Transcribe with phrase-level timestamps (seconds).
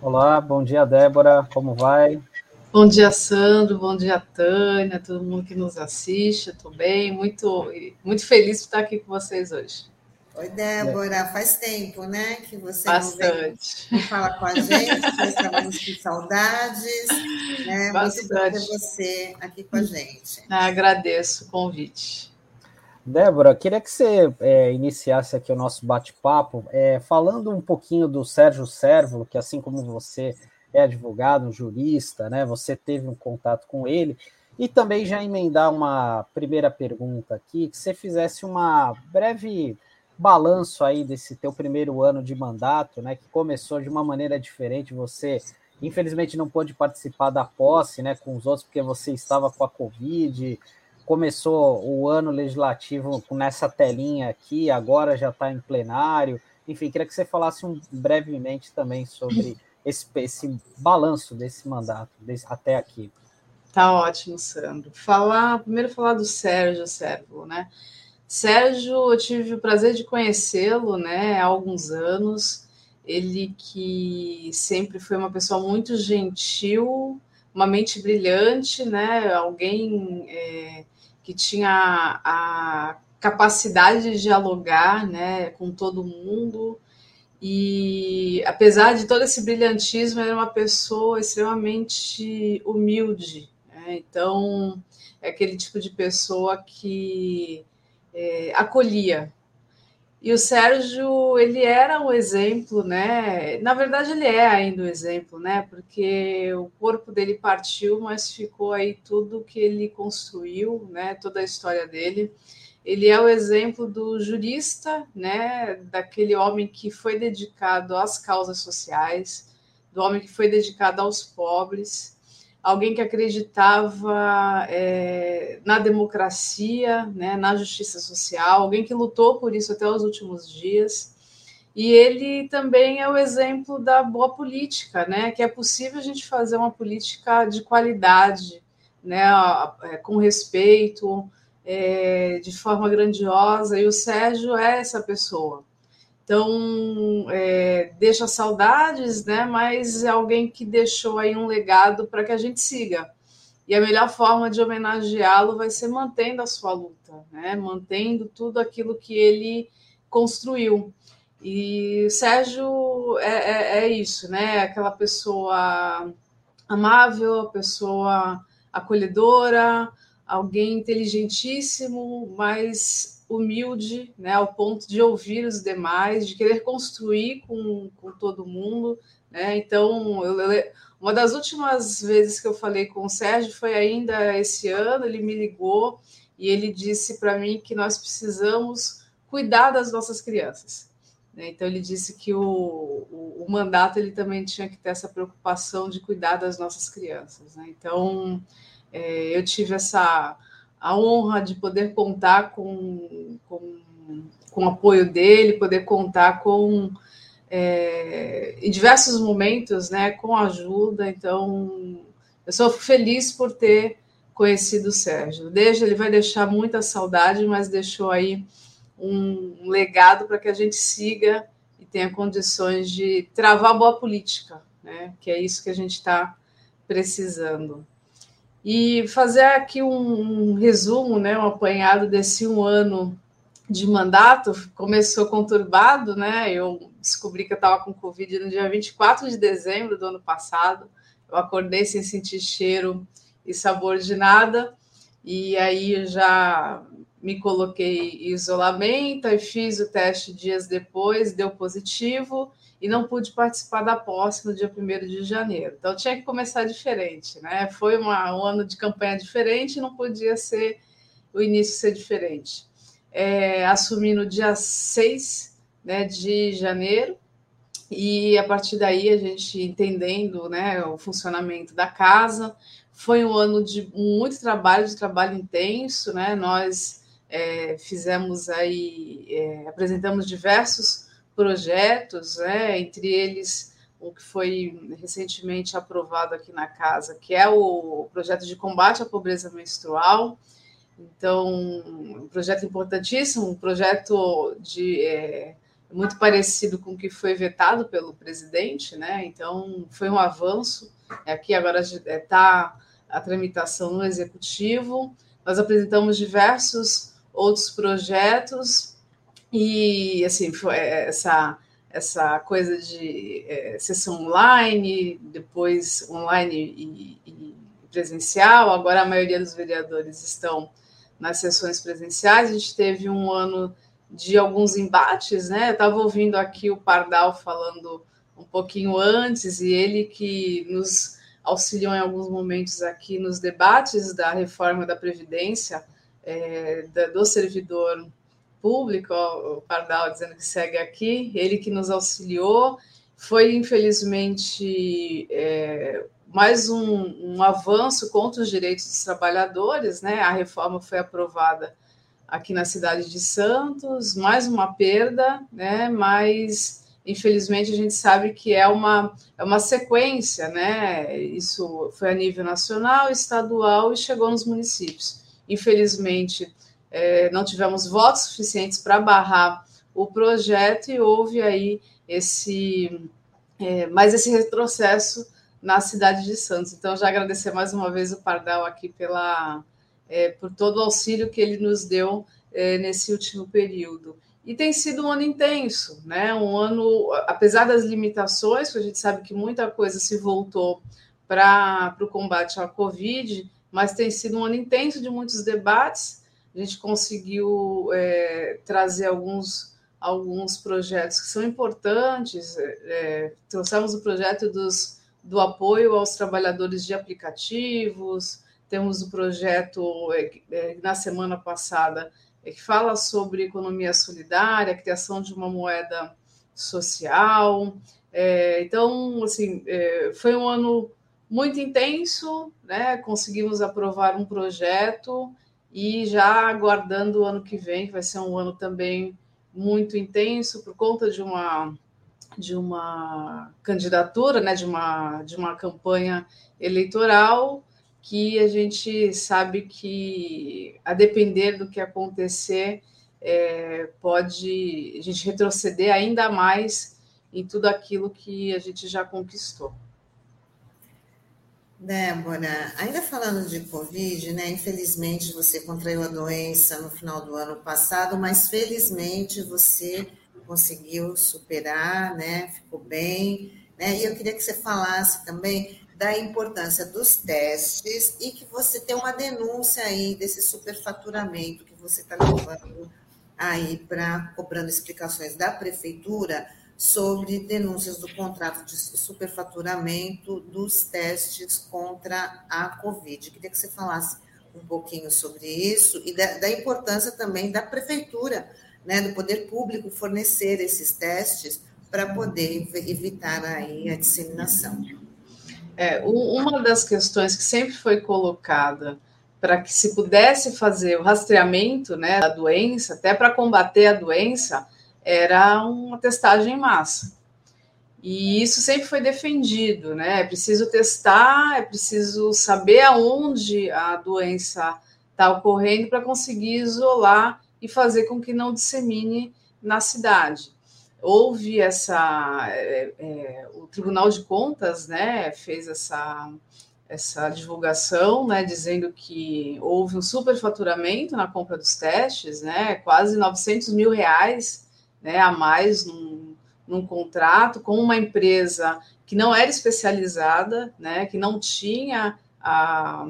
[0.00, 1.46] Olá, bom dia, Débora.
[1.52, 2.22] Como vai?
[2.72, 3.76] Bom dia, Sandro.
[3.78, 6.50] Bom dia, Tânia, todo mundo que nos assiste.
[6.50, 7.72] Estou bem, muito,
[8.04, 9.86] muito feliz de estar aqui com vocês hoje.
[10.38, 11.24] Oi, Débora.
[11.32, 13.88] Faz tempo, né, que você Bastante.
[13.90, 15.16] não vem falar com a gente.
[15.16, 17.08] Já estávamos com saudades.
[17.66, 17.90] Né?
[17.92, 18.28] Bastante.
[18.28, 20.44] Muito bom ter você aqui com a gente.
[20.48, 22.32] Ah, agradeço o convite.
[23.04, 28.24] Débora, queria que você é, iniciasse aqui o nosso bate-papo é, falando um pouquinho do
[28.24, 30.36] Sérgio Sérvulo, que assim como você
[30.72, 32.44] é advogado, um jurista, né?
[32.44, 34.16] Você teve um contato com ele.
[34.56, 39.76] E também já emendar uma primeira pergunta aqui, que você fizesse uma breve
[40.18, 43.14] balanço aí desse teu primeiro ano de mandato, né?
[43.14, 44.92] Que começou de uma maneira diferente.
[44.92, 45.38] Você,
[45.80, 48.16] infelizmente, não pôde participar da posse, né?
[48.16, 50.58] Com os outros, porque você estava com a Covid,
[51.06, 56.40] começou o ano legislativo nessa telinha aqui, agora já está em plenário.
[56.66, 62.44] Enfim, queria que você falasse um, brevemente também sobre esse, esse balanço desse mandato desse,
[62.48, 63.10] até aqui.
[63.72, 64.90] Tá ótimo, Sandro.
[64.92, 67.68] Falar, primeiro falar do Sérgio Sérvulo, né?
[68.28, 72.68] Sérgio, eu tive o prazer de conhecê-lo, né, há alguns anos.
[73.06, 77.18] Ele que sempre foi uma pessoa muito gentil,
[77.54, 79.32] uma mente brilhante, né?
[79.32, 80.84] Alguém é,
[81.24, 86.78] que tinha a capacidade de dialogar né, com todo mundo.
[87.40, 93.48] E apesar de todo esse brilhantismo, era uma pessoa extremamente humilde.
[93.68, 93.96] Né?
[93.98, 94.82] Então,
[95.22, 97.64] é aquele tipo de pessoa que
[98.18, 99.32] é, acolhia,
[100.20, 103.58] e o Sérgio, ele era um exemplo, né?
[103.58, 105.64] Na verdade, ele é ainda um exemplo, né?
[105.70, 111.14] Porque o corpo dele partiu, mas ficou aí tudo que ele construiu, né?
[111.14, 112.32] Toda a história dele.
[112.84, 115.76] Ele é o exemplo do jurista, né?
[115.84, 119.54] Daquele homem que foi dedicado às causas sociais,
[119.92, 122.17] do homem que foi dedicado aos pobres,
[122.62, 129.72] alguém que acreditava é, na democracia, né, na justiça social, alguém que lutou por isso
[129.72, 131.16] até os últimos dias.
[131.74, 136.26] E ele também é o exemplo da boa política, né, que é possível a gente
[136.26, 138.62] fazer uma política de qualidade,
[139.02, 139.22] né,
[139.84, 141.28] é, com respeito,
[141.64, 143.78] é, de forma grandiosa.
[143.80, 145.64] E o Sérgio é essa pessoa.
[146.28, 149.46] Então, é, deixa saudades, né?
[149.46, 153.10] Mas é alguém que deixou aí um legado para que a gente siga.
[153.66, 157.56] E a melhor forma de homenageá-lo vai ser mantendo a sua luta, né?
[157.56, 159.70] Mantendo tudo aquilo que ele
[160.10, 160.92] construiu.
[161.42, 164.58] E Sérgio é, é, é isso, né?
[164.58, 166.12] Aquela pessoa
[166.68, 169.90] amável, pessoa acolhedora,
[170.26, 177.90] alguém inteligentíssimo, mas humilde, né, ao ponto de ouvir os demais, de querer construir com,
[177.96, 178.98] com todo mundo.
[179.30, 179.58] Né?
[179.58, 184.36] Então, eu, eu, uma das últimas vezes que eu falei com o Sérgio foi ainda
[184.38, 186.00] esse ano, ele me ligou
[186.38, 190.88] e ele disse para mim que nós precisamos cuidar das nossas crianças.
[191.34, 191.50] Né?
[191.50, 195.88] Então, ele disse que o, o, o, mandato ele também tinha que ter essa preocupação
[195.88, 197.54] de cuidar das nossas crianças.
[197.54, 197.66] Né?
[197.68, 198.42] Então,
[198.90, 200.36] é, eu tive essa
[200.80, 203.78] a honra de poder contar com, com,
[204.50, 206.90] com o apoio dele, poder contar com,
[207.50, 211.08] é, em diversos momentos, né, com ajuda.
[211.08, 212.00] Então,
[212.46, 213.98] eu sou feliz por ter
[214.32, 215.50] conhecido o Sérgio.
[215.50, 218.44] Desde ele vai deixar muita saudade, mas deixou aí
[218.98, 221.46] um, um legado para que a gente siga
[221.78, 226.36] e tenha condições de travar boa política, né, que é isso que a gente está
[226.86, 227.86] precisando.
[228.70, 233.18] E fazer aqui um, um resumo, né, um apanhado desse um ano
[233.66, 236.52] de mandato, começou conturbado, né?
[236.52, 240.86] Eu descobri que eu estava com Covid no dia 24 de dezembro do ano passado.
[241.30, 243.08] Eu acordei sem sentir cheiro
[243.42, 244.74] e sabor de nada,
[245.24, 246.82] e aí já
[247.22, 253.32] me coloquei em isolamento e fiz o teste dias depois, deu positivo, e não pude
[253.32, 255.76] participar da posse no dia 1 de janeiro.
[255.78, 257.68] Então tinha que começar diferente, né?
[257.72, 260.78] Foi uma, um ano de campanha diferente, não podia ser
[261.32, 262.66] o início ser diferente.
[263.10, 267.16] É, assumi no dia 6 né, de janeiro,
[267.90, 272.54] e a partir daí a gente entendendo né, o funcionamento da casa.
[272.92, 276.34] Foi um ano de muito trabalho, de trabalho intenso, né?
[276.34, 285.76] Nós é, fizemos aí, é, apresentamos diversos projetos, né, entre eles o que foi recentemente
[285.76, 290.38] aprovado aqui na casa, que é o projeto de combate à pobreza menstrual.
[290.98, 295.56] Então, um projeto importantíssimo, um projeto de é,
[295.92, 299.24] muito parecido com o que foi vetado pelo presidente, né?
[299.24, 300.92] Então, foi um avanço.
[301.26, 302.76] Aqui agora está
[303.08, 305.14] a tramitação no executivo.
[305.44, 308.96] Nós apresentamos diversos outros projetos
[309.52, 311.58] e assim foi essa
[311.90, 317.54] essa coisa de é, sessão online, depois online e, e,
[317.90, 318.70] presencial.
[318.70, 320.70] Agora a maioria dos vereadores estão
[321.18, 322.50] nas sessões presenciais.
[322.50, 323.74] A gente teve um ano
[324.10, 325.68] de alguns embates, né?
[325.68, 328.02] Eu estava ouvindo aqui o Pardal falando
[328.36, 334.32] um pouquinho antes e ele que nos auxiliou em alguns momentos aqui nos debates da
[334.32, 335.82] reforma da previdência
[336.28, 338.06] é, do servidor
[338.60, 342.78] público, ó, o Pardal dizendo que segue aqui, ele que nos auxiliou,
[343.16, 350.20] foi infelizmente é, mais um, um, avanço contra os direitos dos trabalhadores, né?
[350.20, 351.74] A reforma foi aprovada
[352.26, 355.88] aqui na cidade de Santos, mais uma perda, né?
[355.88, 361.16] Mas infelizmente a gente sabe que é uma, é uma sequência, né?
[361.18, 365.26] Isso foi a nível nacional, estadual e chegou nos municípios.
[365.48, 366.54] Infelizmente,
[366.90, 373.08] é, não tivemos votos suficientes para barrar o projeto e houve aí esse
[373.58, 375.26] é, mais esse retrocesso
[375.60, 376.72] na cidade de Santos.
[376.72, 379.64] Então, já agradecer mais uma vez o Pardal aqui pela,
[380.08, 384.16] é, por todo o auxílio que ele nos deu é, nesse último período.
[384.44, 386.32] E tem sido um ano intenso, né?
[386.32, 390.80] Um ano, apesar das limitações, que a gente sabe que muita coisa se voltou
[391.26, 396.18] para o combate à Covid, mas tem sido um ano intenso de muitos debates
[396.54, 402.56] a gente conseguiu é, trazer alguns, alguns projetos que são importantes.
[402.58, 410.12] É, é, trouxemos o projeto dos, do apoio aos trabalhadores de aplicativos, temos o projeto
[410.12, 412.10] é, é, na semana passada
[412.44, 416.14] é, que fala sobre economia solidária, criação de uma moeda
[416.54, 417.76] social.
[418.60, 419.64] então, assim,
[420.14, 420.90] foi um ano
[421.30, 422.96] muito intenso, né?
[422.98, 425.32] Conseguimos aprovar um projeto
[425.72, 429.16] e já aguardando o ano que vem, que vai ser um ano também
[429.52, 431.74] muito intenso por conta de uma
[432.36, 436.26] de uma candidatura, né, de uma de uma campanha
[436.60, 437.64] eleitoral
[438.00, 442.82] que a gente sabe que a depender do que acontecer
[443.20, 446.98] é, pode a gente retroceder ainda mais
[447.32, 449.74] em tudo aquilo que a gente já conquistou.
[451.80, 454.50] Débora, ainda falando de Covid, né?
[454.50, 460.08] Infelizmente você contraiu a doença no final do ano passado, mas felizmente você
[460.44, 462.48] conseguiu superar, né?
[462.48, 463.96] Ficou bem, né?
[463.96, 468.96] E eu queria que você falasse também da importância dos testes e que você tem
[468.96, 472.90] uma denúncia aí desse superfaturamento que você está levando
[473.36, 476.48] aí para cobrando explicações da prefeitura
[476.78, 483.32] sobre denúncias do contrato de superfaturamento dos testes contra a Covid.
[483.32, 484.18] Queria que você falasse
[484.54, 488.48] um pouquinho sobre isso e da, da importância também da prefeitura,
[488.86, 491.60] né, do poder público fornecer esses testes
[491.90, 494.80] para poder evitar aí a disseminação.
[495.76, 499.00] É, uma das questões que sempre foi colocada
[499.40, 504.66] para que se pudesse fazer o rastreamento né, da doença, até para combater a doença,
[505.08, 507.16] era uma testagem em massa.
[508.02, 510.20] E isso sempre foi defendido, né?
[510.20, 514.78] É preciso testar, é preciso saber aonde a doença
[515.10, 520.52] está ocorrendo para conseguir isolar e fazer com que não dissemine na cidade.
[521.00, 522.46] Houve essa.
[522.50, 526.30] É, é, o Tribunal de Contas né, fez essa,
[526.86, 533.70] essa divulgação, né, dizendo que houve um superfaturamento na compra dos testes, né, quase 900
[533.70, 534.67] mil reais
[535.02, 536.34] né, a mais num,
[536.66, 543.06] num contrato com uma empresa que não era especializada, né, que não tinha a,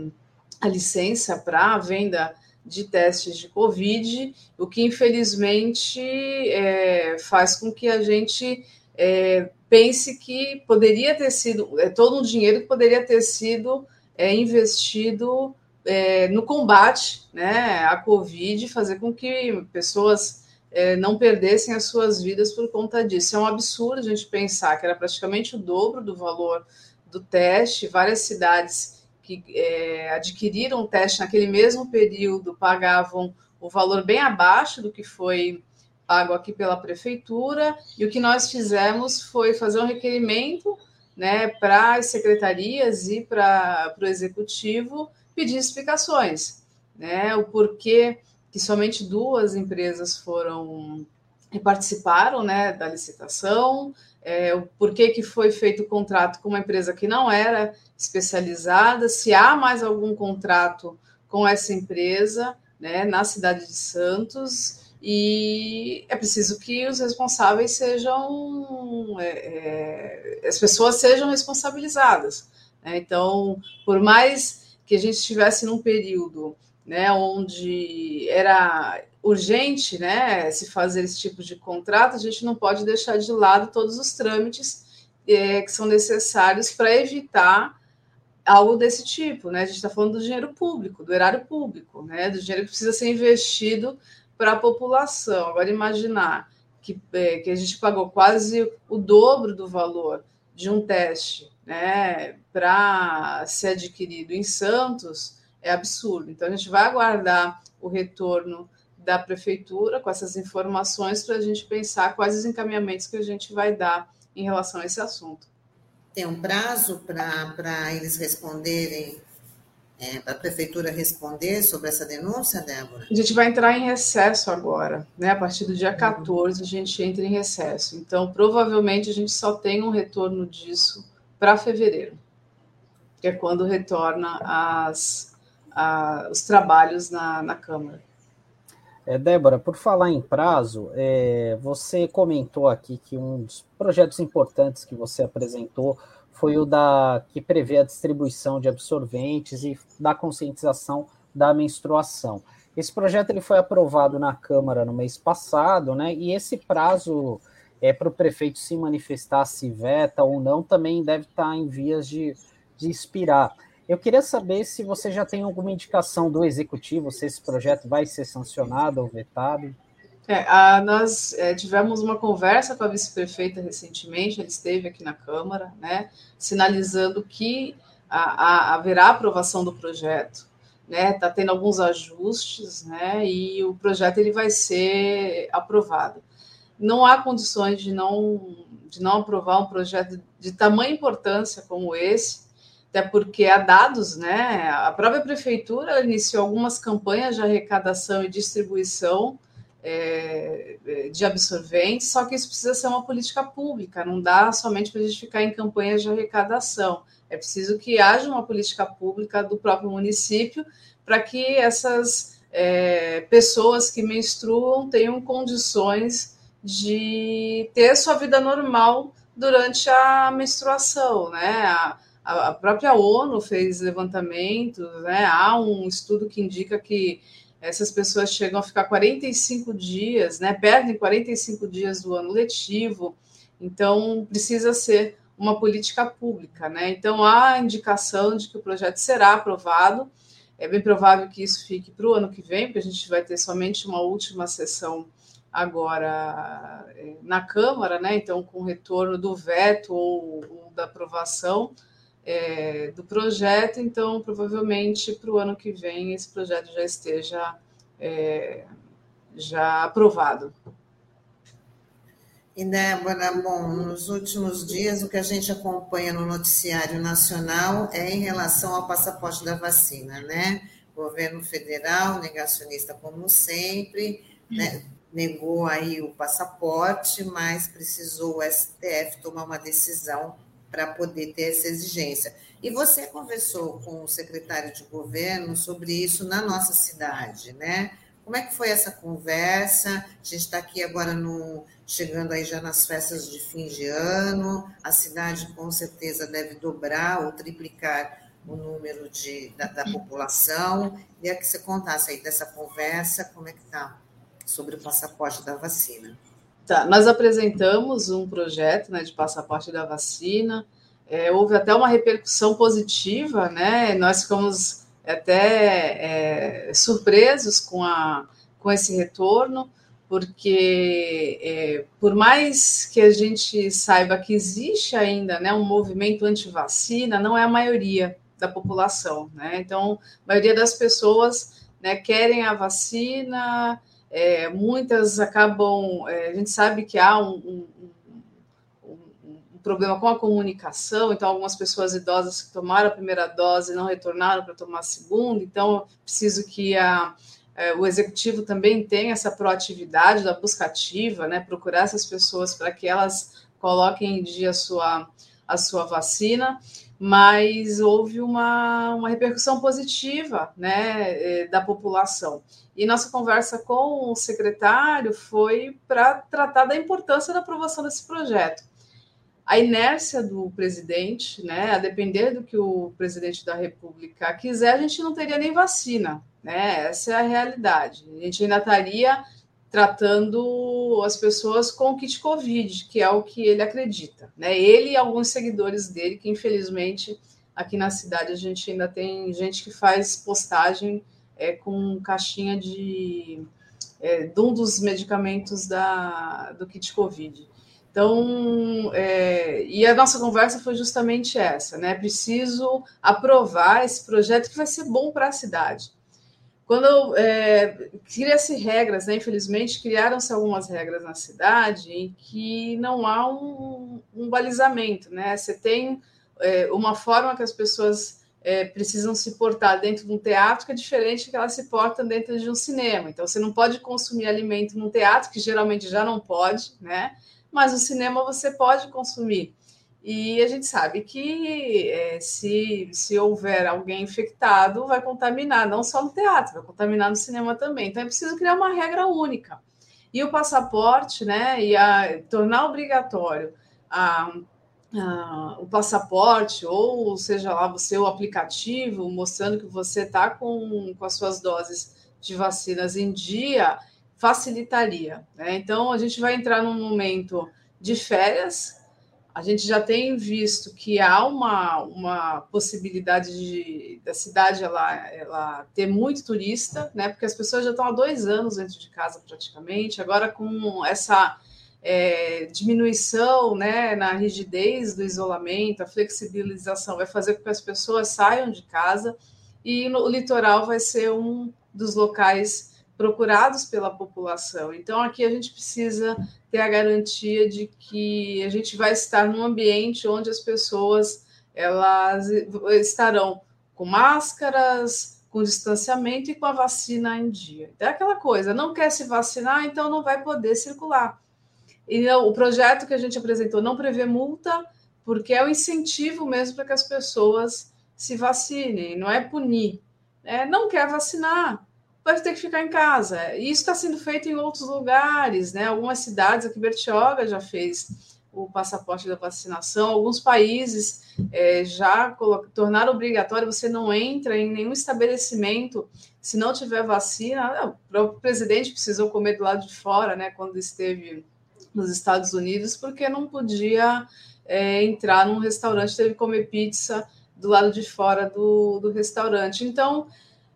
[0.60, 7.72] a licença para a venda de testes de Covid, o que infelizmente é, faz com
[7.72, 8.64] que a gente
[8.96, 14.34] é, pense que poderia ter sido é, todo um dinheiro que poderia ter sido é,
[14.34, 15.54] investido
[15.84, 22.22] é, no combate né, à Covid, fazer com que pessoas é, não perdessem as suas
[22.22, 23.36] vidas por conta disso.
[23.36, 26.66] É um absurdo a gente pensar que era praticamente o dobro do valor
[27.10, 27.88] do teste.
[27.88, 34.80] Várias cidades que é, adquiriram o teste naquele mesmo período pagavam o valor bem abaixo
[34.80, 35.62] do que foi
[36.06, 40.78] pago aqui pela prefeitura, e o que nós fizemos foi fazer um requerimento
[41.14, 46.62] né, para as secretarias e para o executivo pedir explicações,
[46.96, 51.06] né, o porquê que somente duas empresas foram
[51.50, 56.58] e participaram né, da licitação, é, o porquê que foi feito o contrato com uma
[56.58, 63.24] empresa que não era especializada, se há mais algum contrato com essa empresa né, na
[63.24, 71.30] cidade de Santos, e é preciso que os responsáveis sejam, é, é, as pessoas sejam
[71.30, 72.48] responsabilizadas.
[72.82, 72.98] Né?
[72.98, 76.56] Então, por mais que a gente estivesse num período
[76.88, 82.82] né, onde era urgente né, se fazer esse tipo de contrato, a gente não pode
[82.82, 87.78] deixar de lado todos os trâmites é, que são necessários para evitar
[88.42, 89.50] algo desse tipo.
[89.50, 89.62] Né?
[89.62, 92.92] A gente está falando do dinheiro público, do erário público, né, do dinheiro que precisa
[92.94, 93.98] ser investido
[94.38, 95.48] para a população.
[95.48, 100.80] Agora, imaginar que, é, que a gente pagou quase o dobro do valor de um
[100.80, 106.30] teste né, para ser adquirido em Santos é absurdo.
[106.30, 111.64] Então, a gente vai aguardar o retorno da prefeitura com essas informações para a gente
[111.64, 115.46] pensar quais os encaminhamentos que a gente vai dar em relação a esse assunto.
[116.12, 119.20] Tem um prazo para eles responderem,
[119.98, 123.06] é, para a prefeitura responder sobre essa denúncia, Débora?
[123.10, 125.30] A gente vai entrar em recesso agora, né?
[125.30, 126.66] A partir do dia 14 uhum.
[126.66, 127.96] a gente entra em recesso.
[127.96, 132.18] Então, provavelmente a gente só tem um retorno disso para fevereiro,
[133.20, 135.34] que é quando retorna as,
[135.78, 138.02] a, os trabalhos na, na Câmara.
[139.06, 144.84] É, Débora, por falar em prazo, é, você comentou aqui que um dos projetos importantes
[144.84, 145.96] que você apresentou
[146.32, 152.42] foi o da que prevê a distribuição de absorventes e da conscientização da menstruação.
[152.76, 156.12] Esse projeto ele foi aprovado na Câmara no mês passado, né?
[156.12, 157.40] E esse prazo
[157.80, 162.08] é para o prefeito se manifestar se veta ou não também deve estar em vias
[162.08, 162.36] de,
[162.76, 163.54] de expirar.
[163.88, 168.04] Eu queria saber se você já tem alguma indicação do executivo, se esse projeto vai
[168.04, 169.74] ser sancionado ou vetado.
[170.26, 175.14] É, a, nós é, tivemos uma conversa com a vice-prefeita recentemente, ele esteve aqui na
[175.14, 177.74] Câmara, né, sinalizando que
[178.10, 180.46] a, a, haverá aprovação do projeto.
[180.86, 186.22] Está né, tá tendo alguns ajustes, né, e o projeto ele vai ser aprovado.
[186.78, 192.47] Não há condições de não, de não aprovar um projeto de tamanha importância como esse,
[192.90, 194.70] até porque há dados, né?
[194.70, 199.38] A própria prefeitura iniciou algumas campanhas de arrecadação e distribuição
[199.82, 200.78] é,
[201.12, 205.04] de absorventes, só que isso precisa ser uma política pública, não dá somente para a
[205.04, 207.02] gente ficar em campanhas de arrecadação.
[207.30, 210.64] É preciso que haja uma política pública do próprio município
[211.04, 219.88] para que essas é, pessoas que menstruam tenham condições de ter sua vida normal durante
[219.88, 221.66] a menstruação, né?
[221.66, 225.24] A, a própria ONU fez levantamentos, né?
[225.24, 227.22] há um estudo que indica que
[227.58, 230.52] essas pessoas chegam a ficar 45 dias, né?
[230.52, 233.16] perdem 45 dias do ano letivo,
[233.58, 236.68] então precisa ser uma política pública.
[236.68, 236.90] Né?
[236.90, 240.10] Então há indicação de que o projeto será aprovado,
[240.58, 243.24] é bem provável que isso fique para o ano que vem, porque a gente vai
[243.24, 245.06] ter somente uma última sessão
[245.50, 248.16] agora eh, na Câmara, né?
[248.16, 251.72] então com retorno do veto ou, ou da aprovação,
[252.28, 257.56] é, do projeto, então provavelmente para o ano que vem esse projeto já esteja
[257.98, 258.66] é,
[259.34, 260.52] já aprovado.
[262.54, 268.10] E Débora, bom, nos últimos dias o que a gente acompanha no noticiário nacional é
[268.10, 270.68] em relação ao passaporte da vacina, né?
[270.94, 274.84] O governo federal, negacionista como sempre, né?
[275.10, 280.36] negou aí o passaporte, mas precisou o STF tomar uma decisão
[280.70, 282.34] para poder ter essa exigência.
[282.62, 287.92] E você conversou com o secretário de governo sobre isso na nossa cidade, né?
[288.24, 289.88] Como é que foi essa conversa?
[289.90, 294.70] A gente está aqui agora no, chegando aí já nas festas de fim de ano.
[294.84, 300.98] A cidade com certeza deve dobrar ou triplicar o número de, da, da população.
[301.16, 303.98] Queria que você contasse aí dessa conversa, como é que está
[304.44, 306.18] sobre o passaporte da vacina.
[306.68, 310.66] Tá, nós apresentamos um projeto né, de passaporte da vacina,
[311.06, 313.94] é, houve até uma repercussão positiva, né?
[313.94, 319.70] Nós ficamos até é, surpresos com, a, com esse retorno,
[320.10, 327.18] porque é, por mais que a gente saiba que existe ainda né, um movimento anti-vacina,
[327.18, 329.58] não é a maioria da população, né?
[329.58, 336.08] Então, a maioria das pessoas né, querem a vacina, é, muitas acabam.
[336.08, 337.68] É, a gente sabe que há um, um,
[338.84, 338.98] um,
[339.54, 343.86] um, problema com a comunicação, então, algumas pessoas idosas que tomaram a primeira dose não
[343.86, 347.14] retornaram para tomar a segunda, então, preciso que a,
[347.54, 352.72] é, o executivo também tenha essa proatividade da busca ativa, né, procurar essas pessoas para
[352.72, 355.08] que elas coloquem em dia a sua,
[355.46, 356.58] a sua vacina
[356.98, 362.42] mas houve uma, uma repercussão positiva né, é, da população.
[362.76, 368.64] E nossa conversa com o secretário foi para tratar da importância da aprovação desse projeto.
[369.46, 374.78] A inércia do presidente, né, a depender do que o presidente da República quiser, a
[374.78, 376.22] gente não teria nem vacina.
[376.42, 376.86] Né?
[376.86, 378.04] Essa é a realidade.
[378.14, 379.24] A gente ainda estaria
[379.70, 384.32] tratando as pessoas com kit Covid, que é o que ele acredita.
[384.36, 384.58] Né?
[384.58, 387.18] Ele e alguns seguidores dele, que infelizmente
[387.54, 391.02] aqui na cidade a gente ainda tem gente que faz postagem
[391.36, 393.42] é, com caixinha de,
[394.00, 397.48] é, de um dos medicamentos da, do kit Covid.
[397.90, 401.94] Então, é, e a nossa conversa foi justamente essa, né?
[401.94, 405.90] Preciso aprovar esse projeto que vai ser bom para a cidade.
[406.68, 409.16] Quando é, cria-se regras, né?
[409.16, 415.34] infelizmente criaram-se algumas regras na cidade em que não há um, um balizamento, né?
[415.34, 416.02] Você tem
[416.38, 420.72] é, uma forma que as pessoas é, precisam se portar dentro de um teatro que
[420.72, 423.08] é diferente que elas se portam dentro de um cinema.
[423.08, 427.16] Então, você não pode consumir alimento num teatro, que geralmente já não pode, né?
[427.50, 429.54] Mas no cinema você pode consumir.
[430.02, 436.02] E a gente sabe que é, se, se houver alguém infectado, vai contaminar, não só
[436.04, 437.88] no teatro, vai contaminar no cinema também.
[437.88, 439.60] Então é preciso criar uma regra única.
[440.12, 443.52] E o passaporte, né, e a, tornar obrigatório
[443.90, 444.32] a,
[444.94, 451.14] a, o passaporte, ou seja lá, o aplicativo, mostrando que você está com, com as
[451.14, 453.78] suas doses de vacinas em dia,
[454.16, 455.26] facilitaria.
[455.34, 455.56] Né?
[455.56, 457.48] Então, a gente vai entrar num momento
[457.80, 458.76] de férias,
[459.34, 465.66] a gente já tem visto que há uma, uma possibilidade de, da cidade ela, ela
[465.74, 467.08] ter muito turista, né?
[467.08, 470.00] Porque as pessoas já estão há dois anos dentro de casa praticamente.
[470.00, 471.38] Agora, com essa
[471.82, 478.08] é, diminuição né, na rigidez do isolamento, a flexibilização vai fazer com que as pessoas
[478.08, 479.16] saiam de casa
[479.64, 484.74] e no, o litoral vai ser um dos locais procurados pela população.
[484.74, 486.16] Então, aqui a gente precisa
[486.50, 492.28] ter a garantia de que a gente vai estar num ambiente onde as pessoas elas
[492.28, 493.40] estarão
[493.74, 497.72] com máscaras, com distanciamento e com a vacina em dia.
[497.78, 501.22] É aquela coisa, não quer se vacinar, então não vai poder circular.
[501.86, 504.64] E o projeto que a gente apresentou não prevê multa,
[505.04, 509.80] porque é o incentivo mesmo para que as pessoas se vacinem, não é punir.
[510.24, 511.66] É, não quer vacinar,
[512.04, 513.34] vai ter que ficar em casa.
[513.34, 515.66] E isso está sendo feito em outros lugares, né?
[515.66, 522.16] Algumas cidades, aqui Bertioga já fez o passaporte da vacinação, alguns países é, já
[522.54, 525.88] tornaram obrigatório, você não entra em nenhum estabelecimento
[526.20, 527.64] se não tiver vacina.
[527.66, 531.24] o próprio presidente precisou comer do lado de fora, né, quando esteve
[531.74, 534.06] nos Estados Unidos, porque não podia
[534.44, 537.06] é, entrar num restaurante, teve que comer pizza
[537.36, 539.64] do lado de fora do, do restaurante.
[539.64, 540.08] Então,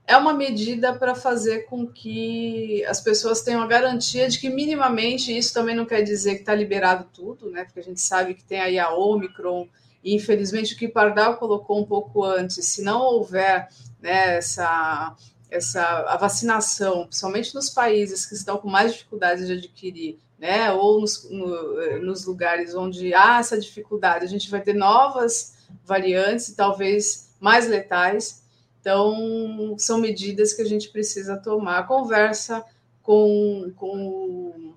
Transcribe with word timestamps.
é 0.07 0.17
uma 0.17 0.35
medida 0.35 0.93
para 0.93 1.15
fazer 1.15 1.67
com 1.67 1.87
que 1.87 2.85
as 2.87 3.01
pessoas 3.01 3.43
tenham 3.43 3.63
a 3.63 3.67
garantia 3.67 4.29
de 4.29 4.39
que 4.39 4.51
minimamente 4.51 5.37
isso 5.37 5.55
também 5.55 5.77
não 5.77 5.87
quer 5.87 6.03
dizer 6.03 6.35
que 6.35 6.41
está 6.41 6.55
liberado 6.55 7.07
tudo, 7.13 7.51
né? 7.51 7.65
Porque 7.65 7.81
a 7.81 7.85
gente 7.85 8.01
sabe 8.01 8.35
que 8.35 8.45
tem 8.45 8.61
aí 8.61 8.79
a 8.79 8.91
Omicron, 8.93 9.69
e 10.03 10.15
infelizmente 10.15 10.75
o 10.75 10.77
que 10.77 10.89
Pardal 10.89 11.37
colocou 11.37 11.81
um 11.81 11.87
pouco 11.87 12.25
antes, 12.25 12.67
se 12.67 12.83
não 12.83 13.01
houver 13.01 13.69
né, 14.01 14.37
essa, 14.39 15.17
essa 15.49 15.83
a 16.09 16.17
vacinação, 16.17 17.07
principalmente 17.07 17.55
nos 17.55 17.71
países 17.71 18.27
que 18.27 18.35
estão 18.35 18.59
com 18.59 18.69
mais 18.69 18.93
dificuldades 18.93 19.47
de 19.47 19.53
adquirir, 19.53 20.19
né? 20.37 20.73
Ou 20.73 21.01
nos, 21.01 21.31
no, 21.31 22.01
nos 22.01 22.27
lugares 22.27 22.75
onde 22.75 23.15
há 23.15 23.39
essa 23.39 23.59
dificuldade, 23.59 24.25
a 24.25 24.29
gente 24.29 24.51
vai 24.51 24.61
ter 24.61 24.75
novas 24.75 25.55
variantes 25.85 26.53
talvez 26.55 27.33
mais 27.41 27.69
letais 27.69 28.42
então, 28.83 29.77
são 29.79 29.99
medidas 29.99 30.53
que 30.53 30.61
a 30.61 30.65
gente 30.65 30.89
precisa 30.89 31.37
tomar. 31.37 31.87
Conversa 31.87 32.65
com, 33.01 33.73
com 33.77 34.75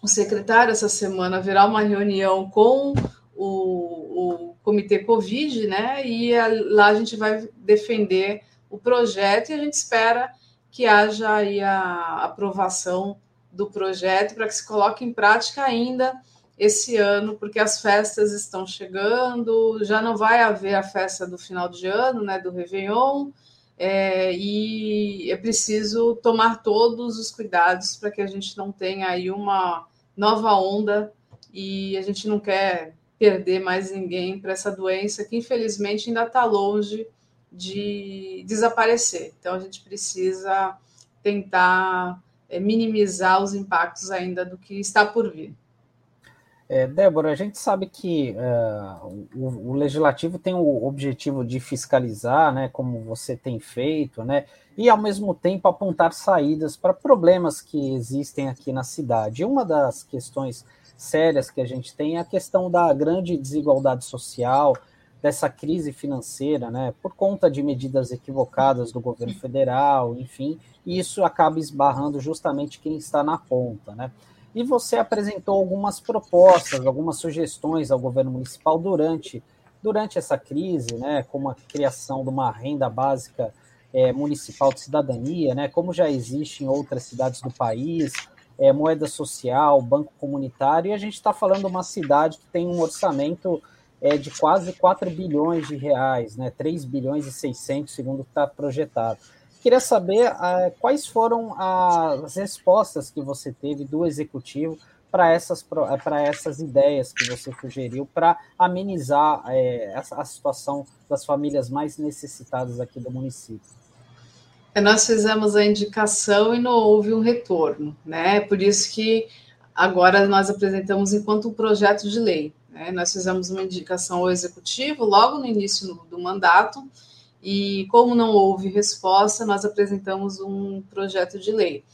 o 0.00 0.06
secretário 0.06 0.70
essa 0.70 0.88
semana 0.88 1.38
haverá 1.38 1.66
uma 1.66 1.82
reunião 1.82 2.48
com 2.48 2.94
o, 3.34 3.46
o 3.46 4.54
Comitê 4.62 5.00
Covid, 5.00 5.66
né? 5.66 6.06
E 6.06 6.36
a, 6.36 6.46
lá 6.66 6.86
a 6.86 6.94
gente 6.94 7.16
vai 7.16 7.48
defender 7.56 8.42
o 8.70 8.78
projeto 8.78 9.50
e 9.50 9.54
a 9.54 9.58
gente 9.58 9.72
espera 9.72 10.32
que 10.70 10.86
haja 10.86 11.34
aí 11.34 11.60
a 11.60 12.22
aprovação 12.22 13.16
do 13.50 13.66
projeto 13.66 14.36
para 14.36 14.46
que 14.46 14.54
se 14.54 14.64
coloque 14.64 15.04
em 15.04 15.12
prática 15.12 15.64
ainda 15.64 16.14
esse 16.56 16.96
ano, 16.96 17.36
porque 17.36 17.58
as 17.58 17.80
festas 17.80 18.32
estão 18.32 18.64
chegando, 18.64 19.82
já 19.82 20.00
não 20.00 20.16
vai 20.16 20.42
haver 20.42 20.74
a 20.74 20.82
festa 20.82 21.26
do 21.26 21.38
final 21.38 21.68
de 21.68 21.88
ano, 21.88 22.22
né, 22.22 22.38
do 22.38 22.50
Réveillon, 22.50 23.30
é, 23.78 24.34
e 24.34 25.30
é 25.30 25.36
preciso 25.36 26.16
tomar 26.16 26.62
todos 26.62 27.18
os 27.18 27.30
cuidados 27.30 27.96
para 27.96 28.10
que 28.10 28.20
a 28.20 28.26
gente 28.26 28.56
não 28.56 28.72
tenha 28.72 29.08
aí 29.08 29.30
uma 29.30 29.86
nova 30.16 30.52
onda 30.54 31.12
e 31.52 31.96
a 31.96 32.02
gente 32.02 32.26
não 32.26 32.40
quer 32.40 32.94
perder 33.18 33.60
mais 33.60 33.92
ninguém 33.92 34.38
para 34.38 34.52
essa 34.52 34.70
doença 34.70 35.24
que 35.24 35.36
infelizmente 35.36 36.08
ainda 36.08 36.24
está 36.24 36.44
longe 36.44 37.06
de 37.50 38.44
desaparecer. 38.46 39.32
Então 39.38 39.54
a 39.54 39.58
gente 39.58 39.80
precisa 39.80 40.76
tentar 41.22 42.20
é, 42.48 42.58
minimizar 42.58 43.42
os 43.42 43.54
impactos 43.54 44.10
ainda 44.10 44.44
do 44.44 44.58
que 44.58 44.80
está 44.80 45.06
por 45.06 45.30
vir. 45.30 45.54
É, 46.68 46.86
Débora, 46.86 47.32
a 47.32 47.34
gente 47.34 47.56
sabe 47.56 47.86
que 47.86 48.36
uh, 48.36 49.26
o, 49.34 49.70
o, 49.70 49.72
legislativo 49.72 50.38
tem 50.38 50.52
o 50.52 50.86
objetivo 50.86 51.42
de 51.42 51.58
fiscalizar, 51.58 52.52
né, 52.52 52.68
como 52.68 53.00
você 53.00 53.34
tem 53.34 53.58
feito, 53.58 54.22
né, 54.22 54.44
e 54.76 54.90
ao 54.90 54.98
mesmo 54.98 55.34
tempo 55.34 55.66
apontar 55.66 56.12
saídas 56.12 56.76
para 56.76 56.92
problemas 56.92 57.62
que 57.62 57.94
existem 57.94 58.50
aqui 58.50 58.70
na 58.70 58.84
cidade. 58.84 59.46
uma 59.46 59.64
das 59.64 60.02
questões 60.02 60.62
sérias 60.94 61.50
que 61.50 61.62
a 61.62 61.64
gente 61.64 61.96
tem 61.96 62.18
é 62.18 62.20
a 62.20 62.24
questão 62.24 62.70
da 62.70 62.92
grande 62.92 63.38
desigualdade 63.38 64.04
social, 64.04 64.76
dessa 65.22 65.48
crise 65.48 65.90
financeira, 65.90 66.70
né, 66.70 66.92
por 67.00 67.14
conta 67.14 67.50
de 67.50 67.62
medidas 67.62 68.12
equivocadas 68.12 68.92
do 68.92 69.00
governo 69.00 69.34
federal, 69.34 70.14
enfim, 70.18 70.60
e 70.84 70.98
isso 70.98 71.24
acaba 71.24 71.58
esbarrando 71.58 72.20
justamente 72.20 72.78
quem 72.78 72.98
está 72.98 73.22
na 73.22 73.38
ponta, 73.38 73.94
né. 73.94 74.10
E 74.58 74.64
você 74.64 74.96
apresentou 74.96 75.54
algumas 75.54 76.00
propostas, 76.00 76.84
algumas 76.84 77.18
sugestões 77.18 77.92
ao 77.92 77.98
governo 78.00 78.32
municipal 78.32 78.76
durante, 78.76 79.40
durante 79.80 80.18
essa 80.18 80.36
crise, 80.36 80.96
né, 80.96 81.22
como 81.30 81.48
a 81.48 81.54
criação 81.54 82.24
de 82.24 82.28
uma 82.28 82.50
renda 82.50 82.90
básica 82.90 83.54
é, 83.94 84.12
municipal 84.12 84.72
de 84.72 84.80
cidadania, 84.80 85.54
né, 85.54 85.68
como 85.68 85.92
já 85.92 86.10
existe 86.10 86.64
em 86.64 86.66
outras 86.66 87.04
cidades 87.04 87.40
do 87.40 87.52
país, 87.52 88.12
é, 88.58 88.72
moeda 88.72 89.06
social, 89.06 89.80
banco 89.80 90.12
comunitário, 90.18 90.88
e 90.90 90.92
a 90.92 90.98
gente 90.98 91.14
está 91.14 91.32
falando 91.32 91.60
de 91.60 91.66
uma 91.66 91.84
cidade 91.84 92.38
que 92.38 92.46
tem 92.46 92.66
um 92.66 92.80
orçamento 92.80 93.62
é, 94.00 94.16
de 94.16 94.32
quase 94.32 94.72
4 94.72 95.08
bilhões 95.08 95.68
de 95.68 95.76
reais, 95.76 96.36
né, 96.36 96.50
3 96.50 96.84
bilhões 96.84 97.26
e 97.26 97.32
600, 97.32 97.94
segundo 97.94 98.22
está 98.22 98.44
projetado. 98.44 99.20
Queria 99.60 99.80
saber 99.80 100.30
uh, 100.30 100.72
quais 100.78 101.06
foram 101.06 101.54
as 101.60 102.36
respostas 102.36 103.10
que 103.10 103.20
você 103.20 103.52
teve 103.52 103.84
do 103.84 104.06
executivo 104.06 104.78
para 105.10 105.32
essas, 105.32 105.62
para 105.62 106.22
essas 106.22 106.60
ideias 106.60 107.12
que 107.12 107.24
você 107.24 107.52
sugeriu 107.60 108.06
para 108.12 108.38
amenizar 108.58 109.42
é, 109.48 109.94
a, 109.94 110.20
a 110.20 110.24
situação 110.24 110.86
das 111.08 111.24
famílias 111.24 111.70
mais 111.70 111.96
necessitadas 111.96 112.78
aqui 112.78 113.00
do 113.00 113.10
município. 113.10 113.70
É, 114.74 114.80
nós 114.80 115.06
fizemos 115.06 115.56
a 115.56 115.64
indicação 115.64 116.54
e 116.54 116.60
não 116.60 116.72
houve 116.72 117.12
um 117.12 117.20
retorno, 117.20 117.96
né? 118.04 118.40
Por 118.40 118.62
isso 118.62 118.92
que 118.92 119.26
agora 119.74 120.26
nós 120.28 120.50
apresentamos 120.50 121.12
enquanto 121.12 121.48
um 121.48 121.54
projeto 121.54 122.08
de 122.08 122.20
lei. 122.20 122.52
Né? 122.70 122.92
Nós 122.92 123.12
fizemos 123.12 123.50
uma 123.50 123.62
indicação 123.62 124.18
ao 124.18 124.30
executivo 124.30 125.04
logo 125.04 125.38
no 125.38 125.46
início 125.46 125.98
do 126.08 126.18
mandato 126.18 126.88
e 127.42 127.86
como 127.90 128.14
não 128.14 128.30
houve 128.30 128.68
resposta, 128.68 129.46
nós 129.46 129.64
apresentamos 129.64 130.40
um 130.40 130.82
projeto 130.82 131.38
de 131.38 131.52
lei. 131.52 131.84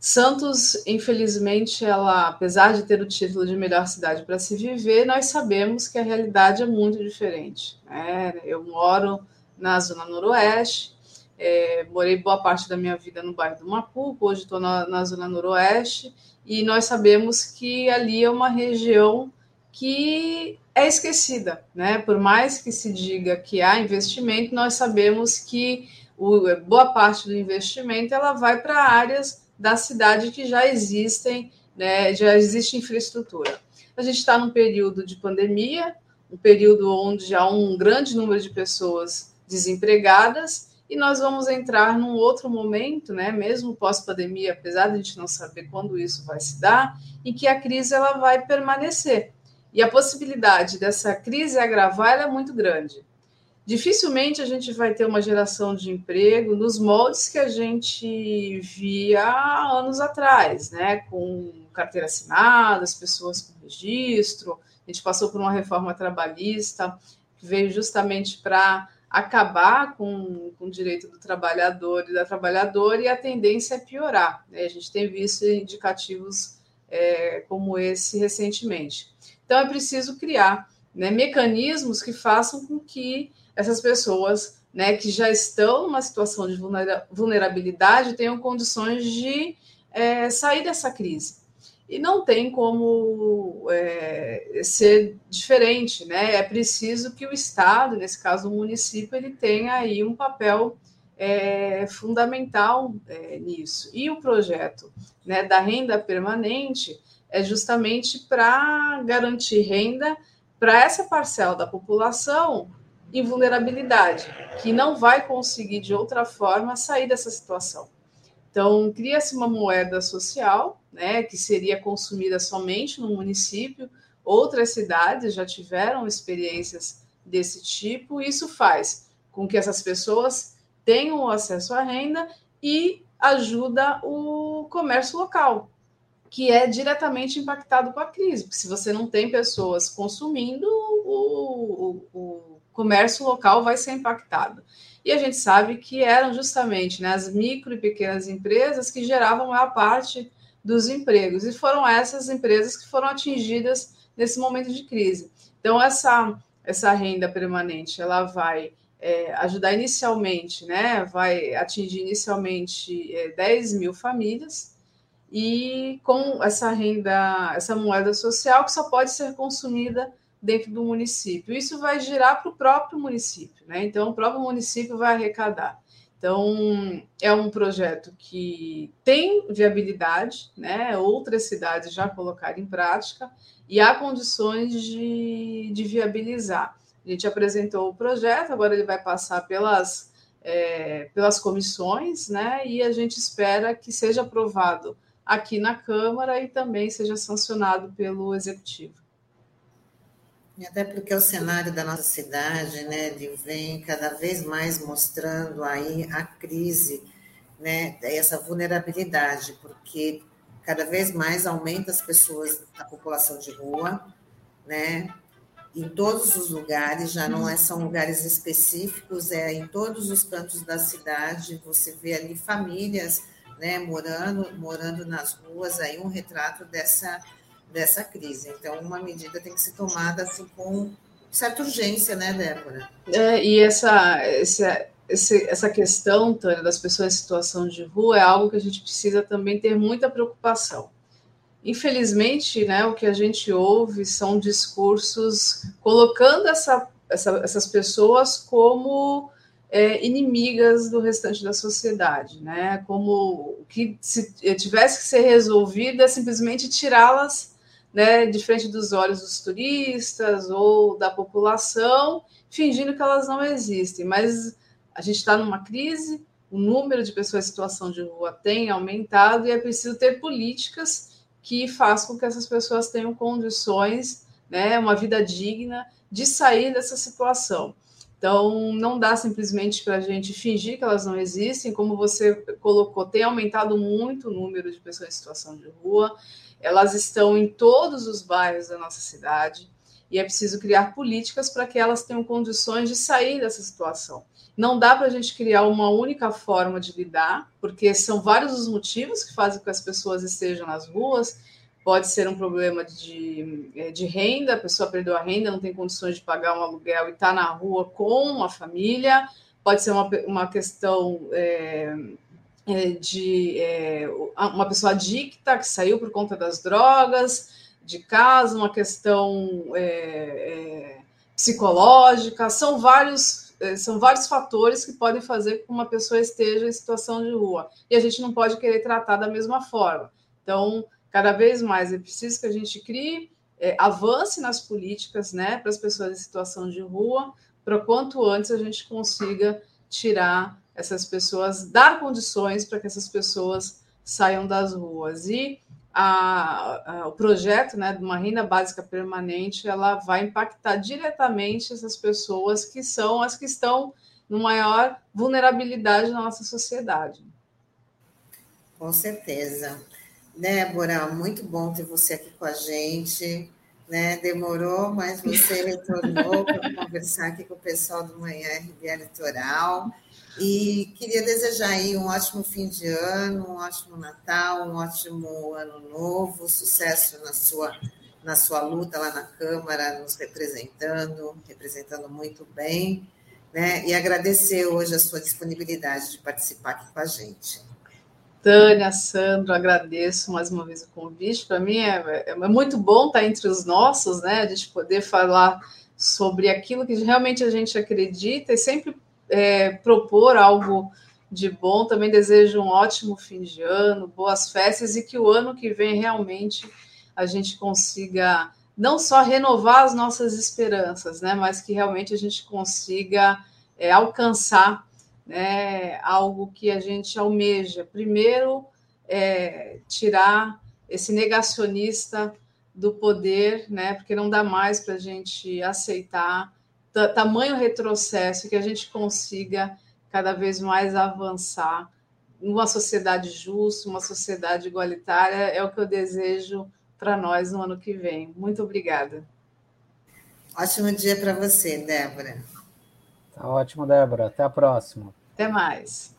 Santos, 0.00 0.86
infelizmente, 0.86 1.84
ela, 1.84 2.28
apesar 2.28 2.72
de 2.72 2.84
ter 2.84 3.00
o 3.00 3.06
título 3.06 3.44
de 3.44 3.56
melhor 3.56 3.86
cidade 3.88 4.22
para 4.22 4.38
se 4.38 4.56
viver, 4.56 5.04
nós 5.04 5.26
sabemos 5.26 5.88
que 5.88 5.98
a 5.98 6.02
realidade 6.02 6.62
é 6.62 6.66
muito 6.66 6.98
diferente. 6.98 7.76
Né? 7.84 8.34
Eu 8.44 8.62
moro 8.62 9.20
na 9.58 9.80
zona 9.80 10.04
noroeste, 10.04 10.96
é, 11.36 11.84
morei 11.90 12.16
boa 12.16 12.40
parte 12.40 12.68
da 12.68 12.76
minha 12.76 12.96
vida 12.96 13.22
no 13.22 13.32
bairro 13.32 13.58
do 13.58 13.66
Macuco, 13.66 14.26
hoje 14.26 14.42
estou 14.42 14.60
na, 14.60 14.88
na 14.88 15.04
zona 15.04 15.28
noroeste, 15.28 16.14
e 16.46 16.62
nós 16.62 16.84
sabemos 16.84 17.44
que 17.44 17.90
ali 17.90 18.22
é 18.22 18.30
uma 18.30 18.48
região 18.48 19.32
que 19.72 20.58
é 20.74 20.86
esquecida, 20.86 21.64
né? 21.74 21.98
Por 21.98 22.18
mais 22.18 22.62
que 22.62 22.72
se 22.72 22.92
diga 22.92 23.36
que 23.36 23.60
há 23.60 23.78
investimento, 23.78 24.54
nós 24.54 24.74
sabemos 24.74 25.38
que 25.38 25.88
o, 26.16 26.40
boa 26.66 26.92
parte 26.92 27.26
do 27.28 27.36
investimento 27.36 28.14
ela 28.14 28.32
vai 28.32 28.60
para 28.60 28.82
áreas 28.82 29.42
da 29.58 29.76
cidade 29.76 30.30
que 30.30 30.46
já 30.46 30.66
existem, 30.66 31.52
né? 31.76 32.14
Já 32.14 32.36
existe 32.36 32.76
infraestrutura. 32.76 33.60
A 33.96 34.02
gente 34.02 34.18
está 34.18 34.38
num 34.38 34.50
período 34.50 35.04
de 35.04 35.16
pandemia, 35.16 35.96
um 36.30 36.36
período 36.36 36.92
onde 36.92 37.34
há 37.34 37.48
um 37.48 37.76
grande 37.76 38.16
número 38.16 38.40
de 38.40 38.50
pessoas 38.50 39.34
desempregadas 39.46 40.68
e 40.88 40.96
nós 40.96 41.18
vamos 41.18 41.48
entrar 41.48 41.98
num 41.98 42.14
outro 42.14 42.48
momento, 42.48 43.12
né, 43.12 43.30
mesmo 43.30 43.76
pós-pandemia, 43.76 44.52
apesar 44.52 44.88
de 44.88 44.94
a 44.94 44.96
gente 44.96 45.18
não 45.18 45.26
saber 45.26 45.64
quando 45.64 45.98
isso 45.98 46.24
vai 46.24 46.40
se 46.40 46.60
dar, 46.60 46.98
em 47.24 47.32
que 47.32 47.46
a 47.46 47.60
crise 47.60 47.94
ela 47.94 48.12
vai 48.14 48.46
permanecer. 48.46 49.32
E 49.78 49.82
a 49.82 49.88
possibilidade 49.88 50.76
dessa 50.76 51.14
crise 51.14 51.56
agravar 51.56 52.18
é 52.18 52.26
muito 52.26 52.52
grande. 52.52 52.96
Dificilmente 53.64 54.42
a 54.42 54.44
gente 54.44 54.72
vai 54.72 54.92
ter 54.92 55.06
uma 55.06 55.22
geração 55.22 55.72
de 55.72 55.88
emprego 55.88 56.56
nos 56.56 56.80
moldes 56.80 57.28
que 57.28 57.38
a 57.38 57.46
gente 57.46 58.58
via 58.58 59.22
anos 59.70 60.00
atrás, 60.00 60.72
né? 60.72 60.96
Com 61.08 61.52
carteira 61.72 62.06
assinada, 62.06 62.82
as 62.82 62.92
pessoas 62.92 63.40
com 63.40 63.52
registro. 63.62 64.58
A 64.84 64.90
gente 64.90 65.00
passou 65.00 65.30
por 65.30 65.40
uma 65.40 65.52
reforma 65.52 65.94
trabalhista 65.94 66.98
que 67.36 67.46
veio 67.46 67.70
justamente 67.70 68.38
para 68.38 68.88
acabar 69.08 69.96
com, 69.96 70.50
com 70.58 70.64
o 70.64 70.70
direito 70.72 71.06
do 71.06 71.20
trabalhador 71.20 72.04
e 72.08 72.12
da 72.12 72.24
trabalhadora, 72.24 73.00
e 73.00 73.06
a 73.06 73.16
tendência 73.16 73.76
é 73.76 73.78
piorar. 73.78 74.44
Né? 74.50 74.62
A 74.62 74.68
gente 74.68 74.90
tem 74.90 75.06
visto 75.06 75.46
indicativos 75.46 76.57
é, 76.90 77.44
como 77.48 77.78
esse 77.78 78.18
recentemente. 78.18 79.10
Então, 79.44 79.58
é 79.58 79.68
preciso 79.68 80.18
criar 80.18 80.68
né, 80.94 81.10
mecanismos 81.10 82.02
que 82.02 82.12
façam 82.12 82.66
com 82.66 82.78
que 82.78 83.32
essas 83.54 83.80
pessoas 83.80 84.58
né, 84.72 84.96
que 84.96 85.10
já 85.10 85.30
estão 85.30 85.84
numa 85.84 86.02
situação 86.02 86.46
de 86.46 86.60
vulnerabilidade 87.10 88.14
tenham 88.14 88.38
condições 88.38 89.04
de 89.04 89.56
é, 89.90 90.30
sair 90.30 90.62
dessa 90.62 90.90
crise. 90.90 91.38
E 91.88 91.98
não 91.98 92.22
tem 92.22 92.50
como 92.50 93.66
é, 93.70 94.60
ser 94.62 95.16
diferente, 95.30 96.04
né? 96.04 96.34
É 96.34 96.42
preciso 96.42 97.14
que 97.14 97.26
o 97.26 97.32
Estado, 97.32 97.96
nesse 97.96 98.22
caso 98.22 98.50
o 98.50 98.54
município, 98.54 99.16
ele 99.16 99.30
tenha 99.30 99.72
aí 99.72 100.04
um 100.04 100.14
papel 100.14 100.76
é, 101.18 101.84
fundamental 101.88 102.94
é, 103.08 103.38
nisso. 103.40 103.90
E 103.92 104.08
o 104.08 104.20
projeto 104.20 104.92
né, 105.26 105.42
da 105.42 105.58
renda 105.58 105.98
permanente 105.98 106.98
é 107.28 107.42
justamente 107.42 108.20
para 108.20 109.02
garantir 109.02 109.62
renda 109.62 110.16
para 110.58 110.80
essa 110.80 111.04
parcela 111.04 111.56
da 111.56 111.66
população 111.66 112.70
em 113.12 113.22
vulnerabilidade, 113.22 114.26
que 114.62 114.72
não 114.72 114.96
vai 114.96 115.26
conseguir 115.26 115.80
de 115.80 115.92
outra 115.92 116.24
forma 116.24 116.76
sair 116.76 117.08
dessa 117.08 117.30
situação. 117.30 117.88
Então, 118.50 118.92
cria-se 118.92 119.34
uma 119.34 119.48
moeda 119.48 120.00
social, 120.00 120.80
né, 120.92 121.22
que 121.22 121.36
seria 121.36 121.80
consumida 121.80 122.38
somente 122.38 123.00
no 123.00 123.08
município. 123.14 123.90
Outras 124.24 124.70
cidades 124.70 125.34
já 125.34 125.44
tiveram 125.44 126.06
experiências 126.06 127.02
desse 127.24 127.62
tipo. 127.62 128.20
E 128.20 128.28
isso 128.28 128.48
faz 128.48 129.08
com 129.30 129.46
que 129.46 129.56
essas 129.56 129.80
pessoas 129.82 130.57
tenham 130.88 131.28
acesso 131.28 131.74
à 131.74 131.82
renda 131.82 132.26
e 132.62 133.02
ajuda 133.20 134.00
o 134.02 134.66
comércio 134.70 135.18
local, 135.18 135.68
que 136.30 136.50
é 136.50 136.66
diretamente 136.66 137.38
impactado 137.38 137.92
com 137.92 138.00
a 138.00 138.06
crise, 138.06 138.44
porque 138.44 138.56
se 138.56 138.66
você 138.66 138.90
não 138.90 139.06
tem 139.06 139.30
pessoas 139.30 139.90
consumindo, 139.90 140.66
o, 140.66 142.06
o, 142.14 142.18
o 142.18 142.60
comércio 142.72 143.26
local 143.26 143.62
vai 143.62 143.76
ser 143.76 143.92
impactado. 143.92 144.62
E 145.04 145.12
a 145.12 145.18
gente 145.18 145.36
sabe 145.36 145.76
que 145.76 146.02
eram 146.02 146.32
justamente 146.32 147.02
né, 147.02 147.12
as 147.12 147.28
micro 147.30 147.74
e 147.74 147.78
pequenas 147.78 148.26
empresas 148.26 148.90
que 148.90 149.04
geravam 149.04 149.52
a 149.52 149.66
parte 149.66 150.32
dos 150.64 150.88
empregos, 150.88 151.44
e 151.44 151.52
foram 151.52 151.86
essas 151.86 152.30
empresas 152.30 152.78
que 152.78 152.88
foram 152.88 153.08
atingidas 153.08 153.94
nesse 154.16 154.40
momento 154.40 154.72
de 154.72 154.84
crise. 154.84 155.30
Então, 155.60 155.82
essa, 155.82 156.34
essa 156.64 156.90
renda 156.92 157.28
permanente, 157.28 158.00
ela 158.00 158.24
vai 158.24 158.72
é, 159.00 159.32
ajudar 159.34 159.72
inicialmente, 159.72 160.64
né, 160.66 161.04
vai 161.04 161.54
atingir 161.54 162.00
inicialmente 162.00 163.14
é, 163.14 163.28
10 163.30 163.74
mil 163.74 163.94
famílias, 163.94 164.76
e 165.30 166.00
com 166.02 166.42
essa 166.42 166.70
renda, 166.70 167.52
essa 167.54 167.76
moeda 167.76 168.14
social 168.14 168.64
que 168.64 168.72
só 168.72 168.88
pode 168.88 169.10
ser 169.10 169.34
consumida 169.34 170.12
dentro 170.40 170.70
do 170.70 170.82
município. 170.82 171.54
Isso 171.54 171.78
vai 171.78 172.00
girar 172.00 172.42
para 172.42 172.50
o 172.50 172.56
próprio 172.56 172.98
município, 172.98 173.66
né? 173.66 173.84
Então, 173.84 174.10
o 174.10 174.14
próprio 174.14 174.40
município 174.40 174.96
vai 174.96 175.14
arrecadar. 175.14 175.78
Então, 176.16 177.02
é 177.20 177.32
um 177.32 177.50
projeto 177.50 178.12
que 178.18 178.92
tem 179.04 179.46
viabilidade, 179.50 180.50
né? 180.56 180.96
Outras 180.96 181.44
cidades 181.44 181.92
já 181.92 182.08
colocaram 182.08 182.58
em 182.58 182.66
prática 182.66 183.30
e 183.68 183.78
há 183.80 183.94
condições 183.94 184.82
de, 184.82 185.70
de 185.72 185.84
viabilizar. 185.84 186.76
A 187.08 187.10
gente 187.10 187.26
apresentou 187.26 187.88
o 187.88 187.94
projeto, 187.94 188.52
agora 188.52 188.74
ele 188.74 188.84
vai 188.84 189.02
passar 189.02 189.40
pelas, 189.46 190.12
é, 190.42 191.08
pelas 191.14 191.40
comissões, 191.40 192.28
né? 192.28 192.60
E 192.66 192.82
a 192.82 192.92
gente 192.92 193.18
espera 193.18 193.74
que 193.74 193.90
seja 193.90 194.20
aprovado 194.20 194.94
aqui 195.24 195.58
na 195.58 195.74
Câmara 195.74 196.38
e 196.38 196.48
também 196.48 196.90
seja 196.90 197.16
sancionado 197.16 197.94
pelo 197.94 198.34
Executivo. 198.34 198.92
E 200.58 200.66
até 200.66 200.84
porque 200.84 201.14
o 201.14 201.20
cenário 201.20 201.72
da 201.72 201.82
nossa 201.82 202.02
cidade, 202.02 202.84
né, 202.84 203.08
vem 203.42 203.80
cada 203.80 204.10
vez 204.10 204.44
mais 204.44 204.84
mostrando 204.84 205.64
aí 205.64 206.06
a 206.12 206.24
crise, 206.24 207.02
né, 207.58 207.96
essa 208.02 208.38
vulnerabilidade, 208.38 209.56
porque 209.62 210.22
cada 210.62 210.84
vez 210.84 211.10
mais 211.10 211.46
aumenta 211.46 211.90
as 211.90 212.02
pessoas, 212.02 212.64
a 212.78 212.84
população 212.84 213.38
de 213.38 213.50
rua, 213.52 214.04
né? 214.66 215.14
Em 215.74 215.88
todos 215.88 216.34
os 216.36 216.50
lugares, 216.50 217.12
já 217.12 217.28
não 217.28 217.48
é, 217.48 217.56
são 217.56 217.82
lugares 217.84 218.24
específicos, 218.24 219.30
é 219.30 219.52
em 219.52 219.66
todos 219.66 220.10
os 220.10 220.22
cantos 220.22 220.62
da 220.62 220.78
cidade, 220.78 221.60
você 221.64 221.96
vê 222.02 222.14
ali 222.14 222.36
famílias 222.36 223.22
né, 223.58 223.78
morando, 223.78 224.50
morando 224.56 225.04
nas 225.04 225.34
ruas, 225.34 225.80
aí 225.80 225.98
um 225.98 226.08
retrato 226.08 226.64
dessa, 226.64 227.20
dessa 227.72 228.02
crise. 228.04 228.48
Então, 228.48 228.80
uma 228.80 229.00
medida 229.00 229.40
tem 229.40 229.54
que 229.54 229.60
ser 229.60 229.72
tomada 229.72 230.22
assim, 230.22 230.46
com 230.56 230.90
certa 231.30 231.62
urgência, 231.62 232.16
né, 232.16 232.32
Débora? 232.32 232.88
É, 233.12 233.44
e 233.44 233.60
essa, 233.60 234.22
essa, 234.22 234.86
essa 235.08 235.70
questão, 235.70 236.34
Tânia, 236.34 236.62
das 236.62 236.78
pessoas 236.78 237.14
em 237.14 237.16
situação 237.16 237.68
de 237.68 237.84
rua 237.84 238.18
é 238.18 238.22
algo 238.22 238.50
que 238.50 238.56
a 238.56 238.60
gente 238.60 238.80
precisa 238.80 239.22
também 239.22 239.60
ter 239.60 239.76
muita 239.76 240.10
preocupação. 240.10 240.90
Infelizmente, 241.68 242.64
né, 242.64 242.86
o 242.86 242.94
que 242.94 243.04
a 243.04 243.12
gente 243.12 243.52
ouve 243.52 244.02
são 244.06 244.40
discursos 244.40 245.66
colocando 245.82 246.48
essa, 246.48 246.88
essa, 247.10 247.42
essas 247.44 247.66
pessoas 247.66 248.38
como 248.38 249.30
é, 249.68 250.02
inimigas 250.02 250.90
do 250.90 250.98
restante 250.98 251.44
da 251.44 251.52
sociedade, 251.52 252.42
né? 252.42 252.82
Como 252.86 253.66
que 253.68 253.98
se 254.00 254.32
tivesse 254.54 255.00
que 255.00 255.04
ser 255.04 255.20
resolvida 255.20 256.04
é 256.04 256.08
simplesmente 256.08 256.70
tirá-las 256.70 257.54
né, 257.92 258.24
de 258.24 258.42
frente 258.42 258.66
dos 258.68 258.94
olhos 258.94 259.20
dos 259.20 259.40
turistas 259.40 260.48
ou 260.48 260.96
da 260.96 261.10
população, 261.10 262.24
fingindo 262.48 262.96
que 262.96 263.02
elas 263.02 263.28
não 263.28 263.44
existem. 263.44 264.06
Mas 264.06 264.56
a 264.94 265.02
gente 265.02 265.16
está 265.16 265.36
numa 265.36 265.62
crise, 265.62 266.24
o 266.50 266.58
número 266.58 267.02
de 267.02 267.12
pessoas 267.12 267.44
em 267.44 267.48
situação 267.48 267.90
de 267.90 268.00
rua 268.00 268.32
tem 268.32 268.70
aumentado 268.70 269.46
e 269.46 269.50
é 269.50 269.58
preciso 269.58 269.98
ter 269.98 270.18
políticas 270.18 271.17
que 271.42 271.68
façam 271.68 272.08
com 272.08 272.18
que 272.18 272.24
essas 272.24 272.46
pessoas 272.46 272.88
tenham 272.88 273.14
condições, 273.14 274.26
né, 274.50 274.78
uma 274.78 274.94
vida 274.94 275.24
digna 275.24 275.86
de 276.10 276.26
sair 276.26 276.72
dessa 276.72 276.96
situação. 276.96 277.74
Então, 278.18 278.72
não 278.72 278.98
dá 278.98 279.14
simplesmente 279.14 279.84
para 279.84 279.96
a 279.96 280.00
gente 280.00 280.32
fingir 280.32 280.76
que 280.76 280.84
elas 280.84 281.06
não 281.06 281.16
existem, 281.16 281.72
como 281.72 281.96
você 281.96 282.34
colocou, 282.60 283.06
tem 283.06 283.22
aumentado 283.22 283.78
muito 283.78 284.28
o 284.28 284.32
número 284.32 284.72
de 284.72 284.80
pessoas 284.80 285.10
em 285.10 285.12
situação 285.12 285.56
de 285.56 285.68
rua, 285.82 286.16
elas 286.60 286.94
estão 286.94 287.38
em 287.38 287.46
todos 287.46 288.08
os 288.08 288.20
bairros 288.20 288.68
da 288.68 288.78
nossa 288.78 289.00
cidade, 289.00 289.70
e 290.10 290.18
é 290.18 290.24
preciso 290.24 290.58
criar 290.58 290.94
políticas 290.94 291.50
para 291.50 291.66
que 291.66 291.78
elas 291.78 292.02
tenham 292.02 292.24
condições 292.24 292.88
de 292.88 292.96
sair 292.96 293.40
dessa 293.40 293.62
situação. 293.62 294.24
Não 294.56 294.78
dá 294.78 294.96
para 294.96 295.06
a 295.06 295.10
gente 295.10 295.36
criar 295.36 295.62
uma 295.66 295.90
única 295.90 296.30
forma 296.30 296.80
de 296.80 296.92
lidar, 296.92 297.50
porque 297.60 297.94
são 297.94 298.20
vários 298.20 298.52
os 298.58 298.68
motivos 298.68 299.22
que 299.22 299.34
fazem 299.34 299.58
com 299.58 299.64
que 299.64 299.70
as 299.70 299.80
pessoas 299.80 300.22
estejam 300.22 300.66
nas 300.66 300.88
ruas, 300.88 301.38
pode 301.84 302.08
ser 302.08 302.28
um 302.28 302.36
problema 302.36 302.84
de, 302.84 303.70
é, 303.76 303.90
de 303.90 304.04
renda, 304.06 304.54
a 304.54 304.58
pessoa 304.58 304.90
perdeu 304.90 305.16
a 305.16 305.22
renda, 305.22 305.50
não 305.50 305.60
tem 305.60 305.72
condições 305.72 306.16
de 306.16 306.22
pagar 306.22 306.58
um 306.58 306.62
aluguel 306.62 307.08
e 307.08 307.12
está 307.12 307.32
na 307.32 307.44
rua 307.44 307.84
com 307.84 308.42
a 308.42 308.48
família, 308.48 309.28
pode 309.62 309.82
ser 309.82 309.92
uma, 309.92 310.08
uma 310.26 310.46
questão 310.48 311.28
é, 311.32 311.96
é, 312.66 312.90
de 312.90 313.60
é, 313.60 314.08
uma 314.36 314.66
pessoa 314.66 314.92
adicta 314.92 315.56
que 315.56 315.66
saiu 315.66 315.98
por 315.98 316.10
conta 316.10 316.36
das 316.36 316.62
drogas 316.62 317.57
de 317.88 318.00
casa, 318.00 318.54
uma 318.54 318.70
questão 318.70 319.72
é, 319.74 319.80
é, 319.82 321.00
psicológica, 321.34 322.50
são 322.50 322.78
vários 322.78 323.48
são 323.76 323.98
vários 323.98 324.28
fatores 324.28 324.84
que 324.84 324.92
podem 324.92 325.20
fazer 325.20 325.58
com 325.58 325.66
que 325.66 325.72
uma 325.72 325.84
pessoa 325.84 326.20
esteja 326.20 326.68
em 326.68 326.70
situação 326.70 327.24
de 327.24 327.32
rua. 327.32 327.68
E 327.90 327.96
a 327.96 328.00
gente 328.00 328.22
não 328.22 328.32
pode 328.32 328.56
querer 328.58 328.84
tratar 328.84 329.16
da 329.16 329.26
mesma 329.26 329.60
forma. 329.60 330.12
Então, 330.44 330.84
cada 331.10 331.32
vez 331.32 331.60
mais 331.60 331.92
é 331.92 331.98
preciso 331.98 332.38
que 332.38 332.46
a 332.46 332.52
gente 332.52 332.78
crie, 332.78 333.32
é, 333.58 333.74
avance 333.76 334.40
nas 334.40 334.60
políticas 334.60 335.32
né, 335.32 335.56
para 335.56 335.70
as 335.70 335.76
pessoas 335.76 336.12
em 336.12 336.22
situação 336.22 336.70
de 336.70 336.80
rua, 336.80 337.32
para 337.64 337.80
quanto 337.80 338.24
antes 338.24 338.52
a 338.52 338.56
gente 338.56 338.88
consiga 338.88 339.60
tirar 339.90 340.62
essas 340.72 341.04
pessoas, 341.04 341.68
dar 341.68 341.98
condições 341.98 342.64
para 342.64 342.78
que 342.78 342.86
essas 342.86 343.08
pessoas 343.08 343.82
saiam 344.04 344.46
das 344.46 344.72
ruas. 344.72 345.28
E 345.28 345.60
a, 345.92 347.00
a, 347.00 347.08
o 347.08 347.12
projeto 347.12 347.76
né, 347.76 347.92
de 347.92 348.04
uma 348.04 348.16
renda 348.16 348.44
básica 348.44 348.82
permanente 348.82 349.68
ela 349.68 349.96
vai 349.96 350.24
impactar 350.24 350.76
diretamente 350.76 351.72
essas 351.72 351.96
pessoas 351.96 352.64
que 352.64 352.82
são 352.82 353.22
as 353.22 353.36
que 353.36 353.46
estão 353.46 353.92
no 354.28 354.38
maior 354.38 355.00
vulnerabilidade 355.14 356.10
na 356.10 356.22
nossa 356.22 356.44
sociedade. 356.44 357.24
Com 358.78 358.92
certeza. 358.92 359.80
Débora, 360.36 361.08
muito 361.08 361.42
bom 361.42 361.72
ter 361.72 361.84
você 361.84 362.14
aqui 362.14 362.30
com 362.38 362.44
a 362.44 362.52
gente. 362.52 363.50
Né? 363.88 364.18
Demorou, 364.18 364.94
mas 364.94 365.22
você 365.22 365.64
retornou 365.64 366.44
para 366.44 366.74
conversar 366.84 367.28
aqui 367.28 367.42
com 367.42 367.54
o 367.54 367.58
pessoal 367.58 368.04
do 368.04 368.18
Manhã 368.18 368.46
RBA 368.60 368.96
Litoral. 368.96 369.90
E 370.40 370.92
queria 370.96 371.22
desejar 371.22 371.70
aí 371.70 371.96
um 371.96 372.06
ótimo 372.06 372.44
fim 372.44 372.68
de 372.68 372.86
ano, 372.86 373.48
um 373.48 373.56
ótimo 373.56 373.96
Natal, 373.96 374.68
um 374.68 374.76
ótimo 374.76 375.54
ano 375.54 375.80
novo, 375.88 376.48
sucesso 376.48 377.20
na 377.24 377.32
sua, 377.32 377.72
na 378.22 378.36
sua 378.36 378.60
luta 378.62 378.98
lá 378.98 379.12
na 379.12 379.22
Câmara, 379.22 379.98
nos 379.98 380.14
representando, 380.14 381.36
representando 381.46 382.08
muito 382.08 382.46
bem. 382.54 383.08
Né? 383.52 383.86
E 383.86 383.94
agradecer 383.94 384.66
hoje 384.66 384.94
a 384.94 384.98
sua 384.98 385.20
disponibilidade 385.20 386.12
de 386.12 386.18
participar 386.18 386.70
aqui 386.70 386.92
com 386.92 387.00
a 387.00 387.06
gente. 387.06 387.60
Tânia, 388.42 388.92
Sandro, 388.92 389.52
agradeço 389.52 390.30
mais 390.30 390.50
uma 390.50 390.64
vez 390.64 390.82
o 390.82 390.88
convite. 390.88 391.46
Para 391.46 391.58
mim 391.58 391.78
é, 391.78 392.24
é, 392.28 392.34
muito 392.36 392.78
bom 392.78 393.08
estar 393.08 393.24
entre 393.24 393.48
os 393.48 393.64
nossos, 393.64 394.22
né? 394.22 394.42
A 394.42 394.46
gente 394.46 394.68
poder 394.68 395.00
falar 395.00 395.60
sobre 395.96 396.48
aquilo 396.48 396.86
que 396.86 396.94
realmente 396.94 397.42
a 397.42 397.50
gente 397.50 397.76
acredita 397.76 398.52
e 398.52 398.56
sempre 398.56 398.94
é, 399.28 399.70
propor 399.70 400.36
algo 400.36 400.90
de 401.30 401.50
bom. 401.50 401.86
Também 401.86 402.10
desejo 402.10 402.60
um 402.60 402.68
ótimo 402.68 403.16
fim 403.16 403.42
de 403.42 403.62
ano, 403.62 404.06
boas 404.08 404.50
festas 404.50 404.96
e 404.96 405.02
que 405.02 405.18
o 405.18 405.28
ano 405.28 405.54
que 405.54 405.72
vem 405.72 406.00
realmente 406.00 406.68
a 407.14 407.26
gente 407.26 407.58
consiga 407.58 408.50
não 408.76 408.98
só 408.98 409.22
renovar 409.22 409.84
as 409.84 409.94
nossas 409.94 410.34
esperanças, 410.34 411.20
né? 411.20 411.34
Mas 411.34 411.60
que 411.60 411.72
realmente 411.72 412.14
a 412.14 412.16
gente 412.16 412.44
consiga 412.44 413.44
é, 413.76 413.90
alcançar 413.90 414.86
né, 415.26 416.00
algo 416.02 416.50
que 416.54 416.70
a 416.70 416.80
gente 416.80 417.18
almeja. 417.18 417.84
Primeiro, 417.84 418.64
é, 419.06 419.78
tirar 419.88 420.60
esse 420.88 421.12
negacionista 421.12 422.32
do 422.74 422.92
poder, 422.92 423.66
né, 423.68 423.94
porque 423.94 424.14
não 424.14 424.30
dá 424.30 424.44
mais 424.44 424.80
para 424.80 424.94
a 424.94 424.98
gente 424.98 425.60
aceitar 425.62 426.52
tamanho 427.06 427.56
retrocesso 427.56 428.48
que 428.48 428.56
a 428.56 428.60
gente 428.60 428.90
consiga 428.90 429.78
cada 430.10 430.32
vez 430.32 430.58
mais 430.58 430.96
avançar 430.96 431.90
numa 432.40 432.66
sociedade 432.66 433.30
justa, 433.30 433.88
uma 433.88 434.00
sociedade 434.00 434.68
igualitária, 434.68 435.36
é 435.36 435.62
o 435.62 435.70
que 435.70 435.78
eu 435.78 435.86
desejo 435.86 436.66
para 436.98 437.16
nós 437.16 437.52
no 437.52 437.62
ano 437.62 437.78
que 437.78 437.92
vem. 437.92 438.32
Muito 438.36 438.62
obrigada. 438.62 439.24
Ótimo 440.56 440.90
dia 440.92 441.16
para 441.16 441.34
você, 441.34 441.78
Débora. 441.78 442.42
Tá 443.34 443.46
ótimo, 443.46 443.86
Débora. 443.86 444.26
Até 444.26 444.42
a 444.42 444.50
próxima. 444.50 445.14
Até 445.34 445.46
mais. 445.46 446.16